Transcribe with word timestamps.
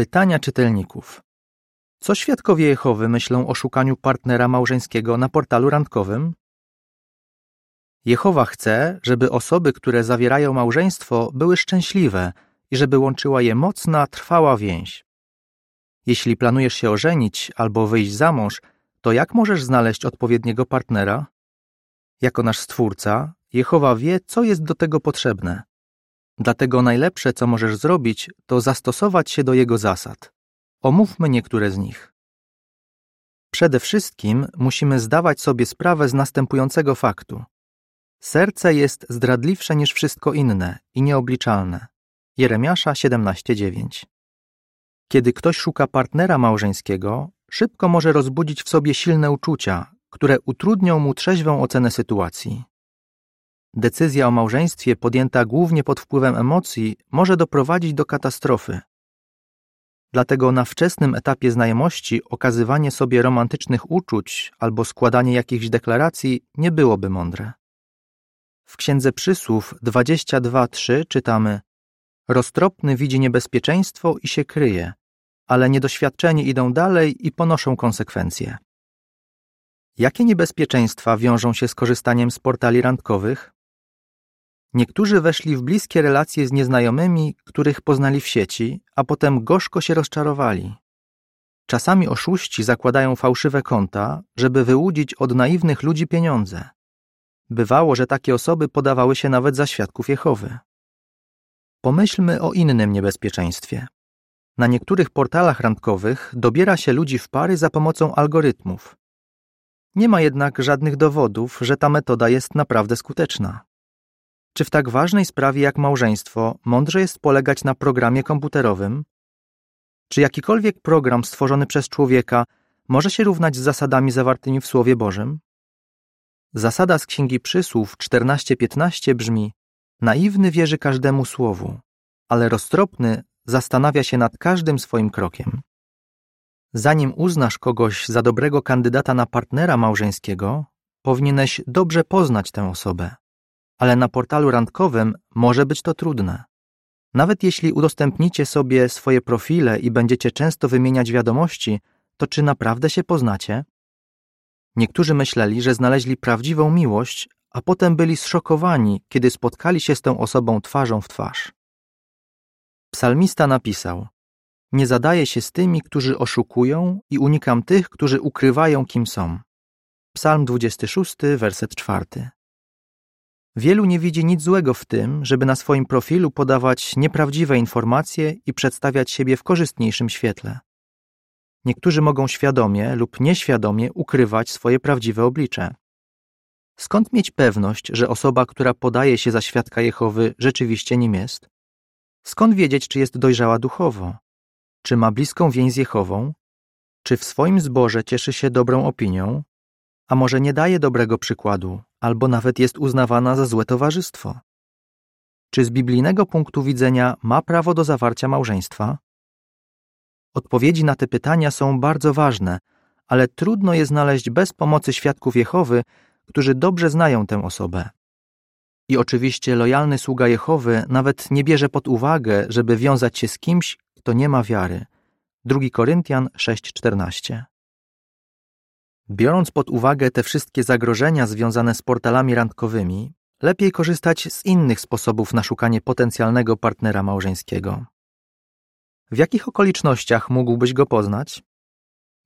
Pytania 0.00 0.38
czytelników. 0.38 1.22
Co 1.98 2.14
świadkowie 2.14 2.66
Jehowy 2.66 3.08
myślą 3.08 3.46
o 3.46 3.54
szukaniu 3.54 3.96
partnera 3.96 4.48
małżeńskiego 4.48 5.16
na 5.16 5.28
portalu 5.28 5.70
randkowym? 5.70 6.34
Jehowa 8.04 8.44
chce, 8.44 9.00
żeby 9.02 9.30
osoby, 9.30 9.72
które 9.72 10.04
zawierają 10.04 10.52
małżeństwo, 10.52 11.30
były 11.34 11.56
szczęśliwe 11.56 12.32
i 12.70 12.76
żeby 12.76 12.98
łączyła 12.98 13.42
je 13.42 13.54
mocna, 13.54 14.06
trwała 14.06 14.56
więź. 14.56 15.04
Jeśli 16.06 16.36
planujesz 16.36 16.74
się 16.74 16.90
ożenić 16.90 17.52
albo 17.56 17.86
wyjść 17.86 18.12
za 18.12 18.32
mąż, 18.32 18.62
to 19.00 19.12
jak 19.12 19.34
możesz 19.34 19.62
znaleźć 19.62 20.04
odpowiedniego 20.04 20.66
partnera? 20.66 21.26
Jako 22.20 22.42
nasz 22.42 22.58
Stwórca, 22.58 23.32
Jehowa 23.52 23.96
wie, 23.96 24.20
co 24.26 24.42
jest 24.42 24.62
do 24.62 24.74
tego 24.74 25.00
potrzebne. 25.00 25.62
Dlatego 26.40 26.82
najlepsze, 26.82 27.32
co 27.32 27.46
możesz 27.46 27.76
zrobić, 27.76 28.30
to 28.46 28.60
zastosować 28.60 29.30
się 29.30 29.44
do 29.44 29.54
Jego 29.54 29.78
zasad. 29.78 30.32
Omówmy 30.82 31.28
niektóre 31.28 31.70
z 31.70 31.78
nich. 31.78 32.12
Przede 33.50 33.80
wszystkim 33.80 34.46
musimy 34.56 35.00
zdawać 35.00 35.40
sobie 35.40 35.66
sprawę 35.66 36.08
z 36.08 36.14
następującego 36.14 36.94
faktu. 36.94 37.44
Serce 38.20 38.74
jest 38.74 39.06
zdradliwsze 39.08 39.76
niż 39.76 39.92
wszystko 39.92 40.32
inne 40.32 40.78
i 40.94 41.02
nieobliczalne. 41.02 41.86
Jeremiasza 42.36 42.92
17:9. 42.92 44.06
Kiedy 45.08 45.32
ktoś 45.32 45.56
szuka 45.56 45.86
partnera 45.86 46.38
małżeńskiego, 46.38 47.30
szybko 47.50 47.88
może 47.88 48.12
rozbudzić 48.12 48.62
w 48.62 48.68
sobie 48.68 48.94
silne 48.94 49.30
uczucia, 49.30 49.90
które 50.10 50.36
utrudnią 50.44 50.98
mu 50.98 51.14
trzeźwą 51.14 51.62
ocenę 51.62 51.90
sytuacji. 51.90 52.69
Decyzja 53.74 54.28
o 54.28 54.30
małżeństwie 54.30 54.96
podjęta 54.96 55.44
głównie 55.44 55.84
pod 55.84 56.00
wpływem 56.00 56.36
emocji 56.36 56.96
może 57.12 57.36
doprowadzić 57.36 57.94
do 57.94 58.04
katastrofy. 58.04 58.80
Dlatego 60.12 60.52
na 60.52 60.64
wczesnym 60.64 61.14
etapie 61.14 61.50
znajomości 61.50 62.24
okazywanie 62.24 62.90
sobie 62.90 63.22
romantycznych 63.22 63.90
uczuć 63.90 64.52
albo 64.58 64.84
składanie 64.84 65.32
jakichś 65.32 65.68
deklaracji 65.68 66.44
nie 66.56 66.72
byłoby 66.72 67.10
mądre. 67.10 67.52
W 68.64 68.76
Księdze 68.76 69.12
Przysłów 69.12 69.74
22.3 69.82 71.02
czytamy 71.08 71.60
Roztropny 72.28 72.96
widzi 72.96 73.20
niebezpieczeństwo 73.20 74.14
i 74.22 74.28
się 74.28 74.44
kryje, 74.44 74.92
ale 75.46 75.70
niedoświadczeni 75.70 76.48
idą 76.48 76.72
dalej 76.72 77.26
i 77.26 77.32
ponoszą 77.32 77.76
konsekwencje. 77.76 78.56
Jakie 79.98 80.24
niebezpieczeństwa 80.24 81.16
wiążą 81.16 81.52
się 81.52 81.68
z 81.68 81.74
korzystaniem 81.74 82.30
z 82.30 82.38
portali 82.38 82.82
randkowych? 82.82 83.52
Niektórzy 84.74 85.20
weszli 85.20 85.56
w 85.56 85.62
bliskie 85.62 86.02
relacje 86.02 86.48
z 86.48 86.52
nieznajomymi, 86.52 87.36
których 87.44 87.80
poznali 87.80 88.20
w 88.20 88.26
sieci, 88.26 88.82
a 88.96 89.04
potem 89.04 89.44
gorzko 89.44 89.80
się 89.80 89.94
rozczarowali. 89.94 90.74
Czasami 91.66 92.08
oszuści 92.08 92.64
zakładają 92.64 93.16
fałszywe 93.16 93.62
konta, 93.62 94.22
żeby 94.36 94.64
wyłudzić 94.64 95.14
od 95.14 95.34
naiwnych 95.34 95.82
ludzi 95.82 96.06
pieniądze. 96.06 96.68
Bywało, 97.50 97.94
że 97.94 98.06
takie 98.06 98.34
osoby 98.34 98.68
podawały 98.68 99.16
się 99.16 99.28
nawet 99.28 99.56
za 99.56 99.66
świadków 99.66 100.08
Jehowy. 100.08 100.58
Pomyślmy 101.80 102.40
o 102.40 102.52
innym 102.52 102.92
niebezpieczeństwie. 102.92 103.86
Na 104.58 104.66
niektórych 104.66 105.10
portalach 105.10 105.60
randkowych 105.60 106.32
dobiera 106.36 106.76
się 106.76 106.92
ludzi 106.92 107.18
w 107.18 107.28
pary 107.28 107.56
za 107.56 107.70
pomocą 107.70 108.14
algorytmów. 108.14 108.96
Nie 109.94 110.08
ma 110.08 110.20
jednak 110.20 110.62
żadnych 110.62 110.96
dowodów, 110.96 111.58
że 111.60 111.76
ta 111.76 111.88
metoda 111.88 112.28
jest 112.28 112.54
naprawdę 112.54 112.96
skuteczna. 112.96 113.69
Czy 114.52 114.64
w 114.64 114.70
tak 114.70 114.88
ważnej 114.88 115.24
sprawie 115.24 115.62
jak 115.62 115.78
małżeństwo 115.78 116.58
mądrze 116.64 117.00
jest 117.00 117.18
polegać 117.18 117.64
na 117.64 117.74
programie 117.74 118.22
komputerowym? 118.22 119.04
Czy 120.08 120.20
jakikolwiek 120.20 120.80
program 120.80 121.24
stworzony 121.24 121.66
przez 121.66 121.88
człowieka 121.88 122.44
może 122.88 123.10
się 123.10 123.24
równać 123.24 123.56
z 123.56 123.60
zasadami 123.60 124.10
zawartymi 124.10 124.60
w 124.60 124.66
Słowie 124.66 124.96
Bożym? 124.96 125.40
Zasada 126.54 126.98
z 126.98 127.06
Księgi 127.06 127.40
Przysłów 127.40 127.96
14:15 127.96 129.14
brzmi: 129.14 129.52
Naiwny 130.00 130.50
wierzy 130.50 130.78
każdemu 130.78 131.24
słowu, 131.24 131.78
ale 132.28 132.48
roztropny 132.48 133.22
zastanawia 133.46 134.02
się 134.02 134.18
nad 134.18 134.38
każdym 134.38 134.78
swoim 134.78 135.10
krokiem. 135.10 135.60
Zanim 136.74 137.12
uznasz 137.16 137.58
kogoś 137.58 138.06
za 138.06 138.22
dobrego 138.22 138.62
kandydata 138.62 139.14
na 139.14 139.26
partnera 139.26 139.76
małżeńskiego, 139.76 140.64
powinieneś 141.02 141.60
dobrze 141.66 142.04
poznać 142.04 142.50
tę 142.50 142.70
osobę 142.70 143.14
ale 143.80 143.96
na 143.96 144.08
portalu 144.08 144.50
randkowym 144.50 145.14
może 145.34 145.66
być 145.66 145.82
to 145.82 145.94
trudne. 145.94 146.44
Nawet 147.14 147.42
jeśli 147.42 147.72
udostępnicie 147.72 148.46
sobie 148.46 148.88
swoje 148.88 149.20
profile 149.20 149.78
i 149.78 149.90
będziecie 149.90 150.30
często 150.30 150.68
wymieniać 150.68 151.12
wiadomości, 151.12 151.80
to 152.16 152.26
czy 152.26 152.42
naprawdę 152.42 152.90
się 152.90 153.04
poznacie? 153.04 153.64
Niektórzy 154.76 155.14
myśleli, 155.14 155.62
że 155.62 155.74
znaleźli 155.74 156.16
prawdziwą 156.16 156.70
miłość, 156.70 157.28
a 157.50 157.62
potem 157.62 157.96
byli 157.96 158.16
zszokowani, 158.16 159.02
kiedy 159.08 159.30
spotkali 159.30 159.80
się 159.80 159.94
z 159.94 160.00
tą 160.00 160.18
osobą 160.18 160.60
twarzą 160.60 161.00
w 161.00 161.08
twarz. 161.08 161.52
Psalmista 162.90 163.46
napisał: 163.46 164.06
Nie 164.72 164.86
zadaję 164.86 165.26
się 165.26 165.40
z 165.40 165.52
tymi, 165.52 165.82
którzy 165.82 166.18
oszukują, 166.18 167.00
i 167.10 167.18
unikam 167.18 167.62
tych, 167.62 167.88
którzy 167.88 168.20
ukrywają, 168.20 168.86
kim 168.86 169.06
są. 169.06 169.38
Psalm 170.14 170.44
26, 170.44 171.16
werset 171.36 171.74
4. 171.74 172.30
Wielu 173.56 173.84
nie 173.84 173.98
widzi 173.98 174.24
nic 174.24 174.42
złego 174.42 174.74
w 174.74 174.84
tym, 174.84 175.24
żeby 175.24 175.46
na 175.46 175.56
swoim 175.56 175.86
profilu 175.86 176.30
podawać 176.30 176.96
nieprawdziwe 176.96 177.58
informacje 177.58 178.34
i 178.46 178.54
przedstawiać 178.54 179.10
siebie 179.10 179.36
w 179.36 179.42
korzystniejszym 179.42 180.08
świetle. 180.08 180.58
Niektórzy 181.64 182.02
mogą 182.02 182.28
świadomie 182.28 182.96
lub 182.96 183.20
nieświadomie 183.20 183.92
ukrywać 183.92 184.50
swoje 184.50 184.80
prawdziwe 184.80 185.24
oblicze. 185.24 185.74
Skąd 186.78 187.12
mieć 187.12 187.30
pewność, 187.30 187.90
że 187.92 188.08
osoba, 188.08 188.46
która 188.46 188.74
podaje 188.74 189.18
się 189.18 189.30
za 189.30 189.40
świadka 189.40 189.80
Jehowy, 189.80 190.34
rzeczywiście 190.38 190.96
nim 190.96 191.14
jest? 191.14 191.48
Skąd 192.26 192.54
wiedzieć, 192.54 192.88
czy 192.88 192.98
jest 192.98 193.18
dojrzała 193.18 193.58
duchowo? 193.58 194.16
Czy 194.82 194.96
ma 194.96 195.10
bliską 195.10 195.50
więź 195.50 195.72
z 195.72 195.76
Jehową? 195.76 196.32
Czy 197.02 197.16
w 197.16 197.24
swoim 197.24 197.60
zborze 197.60 198.04
cieszy 198.04 198.32
się 198.32 198.50
dobrą 198.50 198.86
opinią? 198.86 199.42
A 200.08 200.14
może 200.14 200.40
nie 200.40 200.52
daje 200.52 200.78
dobrego 200.78 201.18
przykładu, 201.18 201.82
albo 202.00 202.28
nawet 202.28 202.58
jest 202.58 202.78
uznawana 202.78 203.36
za 203.36 203.46
złe 203.46 203.64
towarzystwo? 203.64 204.40
Czy 205.50 205.64
z 205.64 205.70
biblijnego 205.70 206.26
punktu 206.26 206.62
widzenia 206.62 207.16
ma 207.22 207.42
prawo 207.42 207.74
do 207.74 207.84
zawarcia 207.84 208.28
małżeństwa? 208.28 208.98
Odpowiedzi 210.34 210.84
na 210.84 210.94
te 210.94 211.06
pytania 211.06 211.50
są 211.50 211.80
bardzo 211.80 212.14
ważne, 212.14 212.58
ale 213.08 213.28
trudno 213.28 213.74
je 213.74 213.86
znaleźć 213.86 214.30
bez 214.30 214.52
pomocy 214.52 214.92
świadków 214.92 215.36
Jehowy, 215.36 215.82
którzy 216.26 216.54
dobrze 216.54 216.90
znają 216.90 217.26
tę 217.26 217.44
osobę. 217.44 217.90
I 218.88 218.96
oczywiście 218.96 219.56
lojalny 219.56 219.98
sługa 219.98 220.28
Jehowy 220.28 220.84
nawet 220.88 221.30
nie 221.30 221.44
bierze 221.44 221.68
pod 221.68 221.88
uwagę, 221.88 222.46
żeby 222.48 222.76
wiązać 222.76 223.18
się 223.18 223.28
z 223.28 223.38
kimś, 223.38 223.78
kto 223.96 224.12
nie 224.12 224.28
ma 224.28 224.42
wiary. 224.42 224.84
2 225.44 225.60
Koryntian 225.72 226.28
6:14 226.36 227.49
Biorąc 229.10 229.50
pod 229.50 229.70
uwagę 229.70 230.10
te 230.10 230.22
wszystkie 230.22 230.62
zagrożenia 230.62 231.26
związane 231.26 231.74
z 231.74 231.82
portalami 231.82 232.34
randkowymi, 232.34 233.12
lepiej 233.42 233.72
korzystać 233.72 234.32
z 234.32 234.44
innych 234.46 234.80
sposobów 234.80 235.34
na 235.34 235.42
szukanie 235.42 235.80
potencjalnego 235.80 236.56
partnera 236.56 237.02
małżeńskiego. 237.02 237.84
W 239.10 239.18
jakich 239.18 239.48
okolicznościach 239.48 240.30
mógłbyś 240.30 240.72
go 240.72 240.86
poznać? 240.86 241.42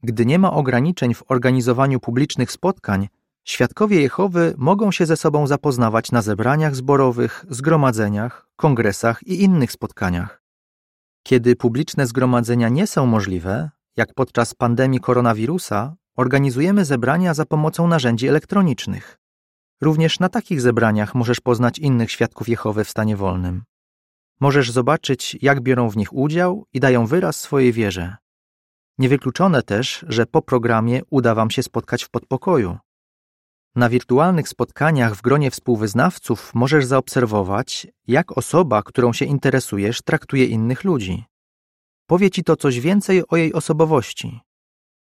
Gdy 0.03 0.27
nie 0.27 0.39
ma 0.39 0.53
ograniczeń 0.53 1.15
w 1.15 1.23
organizowaniu 1.29 2.01
publicznych 2.01 2.53
spotkań, 2.53 3.09
świadkowie 3.45 4.01
Jehowy 4.01 4.55
mogą 4.59 4.93
się 4.93 5.07
ze 5.07 5.17
sobą 5.17 5.47
zapoznawać 5.47 6.13
na 6.13 6.23
zebraniach 6.23 6.77
zborowych, 6.77 7.45
zgromadzeniach, 7.51 8.49
kongresach 8.57 9.23
i 9.23 9.43
innych 9.43 9.73
spotkaniach. 9.73 10.43
Kiedy 11.23 11.57
publiczne 11.57 12.07
zgromadzenia 12.07 12.69
nie 12.69 12.87
są 12.87 13.07
możliwe, 13.07 13.71
jak 13.97 14.15
podczas 14.15 14.55
pandemii 14.55 15.01
koronawirusa, 15.01 15.97
Organizujemy 16.17 16.85
zebrania 16.85 17.35
za 17.35 17.47
pomocą 17.47 17.89
narzędzi 17.89 18.29
elektronicznych. 18.29 19.19
Również 19.81 20.21
na 20.21 20.29
takich 20.29 20.61
zebraniach 20.61 21.15
możesz 21.15 21.41
poznać 21.41 21.79
innych 21.79 22.11
świadków 22.11 22.49
Jehowy 22.49 22.85
w 22.85 22.91
stanie 22.91 23.17
wolnym. 23.17 23.65
Możesz 24.41 24.71
zobaczyć, 24.71 25.39
jak 25.43 25.61
biorą 25.61 25.91
w 25.91 25.97
nich 25.97 26.13
udział 26.13 26.67
i 26.73 26.81
dają 26.81 27.07
wyraz 27.07 27.41
swojej 27.41 27.73
wierze. 27.73 28.17
Niewykluczone 28.99 29.63
też, 29.63 30.05
że 30.09 30.27
po 30.27 30.43
programie 30.43 31.01
uda 31.11 31.35
Wam 31.35 31.51
się 31.51 31.63
spotkać 31.63 32.05
w 32.05 32.11
podpokoju. 32.11 32.79
Na 33.75 33.89
wirtualnych 33.89 34.49
spotkaniach 34.49 35.15
w 35.15 35.23
gronie 35.23 35.51
współwyznawców 35.51 36.55
możesz 36.55 36.85
zaobserwować, 36.85 37.87
jak 38.07 38.39
osoba, 38.39 38.83
którą 38.83 39.13
się 39.13 39.25
interesujesz, 39.25 40.03
traktuje 40.03 40.45
innych 40.45 40.85
ludzi. 40.85 41.25
Powie 42.07 42.31
Ci 42.31 42.45
to 42.45 42.57
coś 42.57 42.81
więcej 42.81 43.23
o 43.29 43.37
jej 43.37 43.53
osobowości. 43.53 44.41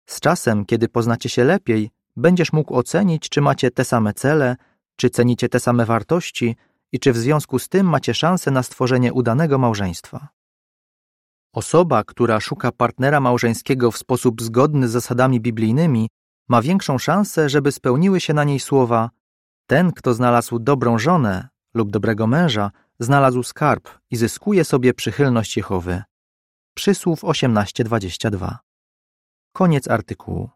Z 0.08 0.20
czasem, 0.20 0.66
kiedy 0.66 0.90
poznacie 0.90 1.30
się 1.30 1.44
lepiej, 1.44 1.92
będziesz 2.16 2.54
mógł 2.54 2.76
ocenić, 2.76 3.30
czy 3.30 3.42
macie 3.42 3.72
te 3.72 3.86
same 3.86 4.14
cele, 4.14 4.56
czy 4.96 5.10
cenicie 5.10 5.50
te 5.50 5.60
same 5.60 5.86
wartości 5.86 6.56
i 6.92 7.00
czy 7.00 7.14
w 7.14 7.18
związku 7.18 7.60
z 7.60 7.70
tym 7.70 7.90
macie 7.90 8.14
szansę 8.14 8.52
na 8.52 8.64
stworzenie 8.64 9.14
udanego 9.14 9.58
małżeństwa. 9.58 10.28
Osoba, 11.54 12.04
która 12.04 12.40
szuka 12.40 12.72
partnera 12.72 13.20
małżeńskiego 13.20 13.92
w 13.92 13.98
sposób 13.98 14.42
zgodny 14.42 14.88
z 14.88 14.92
zasadami 14.92 15.42
biblijnymi, 15.42 16.10
ma 16.50 16.62
większą 16.62 16.98
szansę, 16.98 17.50
żeby 17.50 17.72
spełniły 17.72 18.20
się 18.22 18.34
na 18.34 18.44
niej 18.44 18.60
słowa: 18.60 19.10
Ten, 19.68 19.92
kto 19.92 20.14
znalazł 20.14 20.60
dobrą 20.60 21.00
żonę 21.00 21.48
lub 21.74 21.92
dobrego 21.92 22.28
męża, 22.28 22.72
znalazł 23.00 23.44
skarb 23.44 23.90
i 24.12 24.16
zyskuje 24.16 24.66
sobie 24.66 24.94
przychylność 24.94 25.58
Jehowy. 25.58 26.04
Przysłów 26.74 27.24
18:22. 27.24 28.67
Koniec 29.58 29.88
artykułu. 29.88 30.50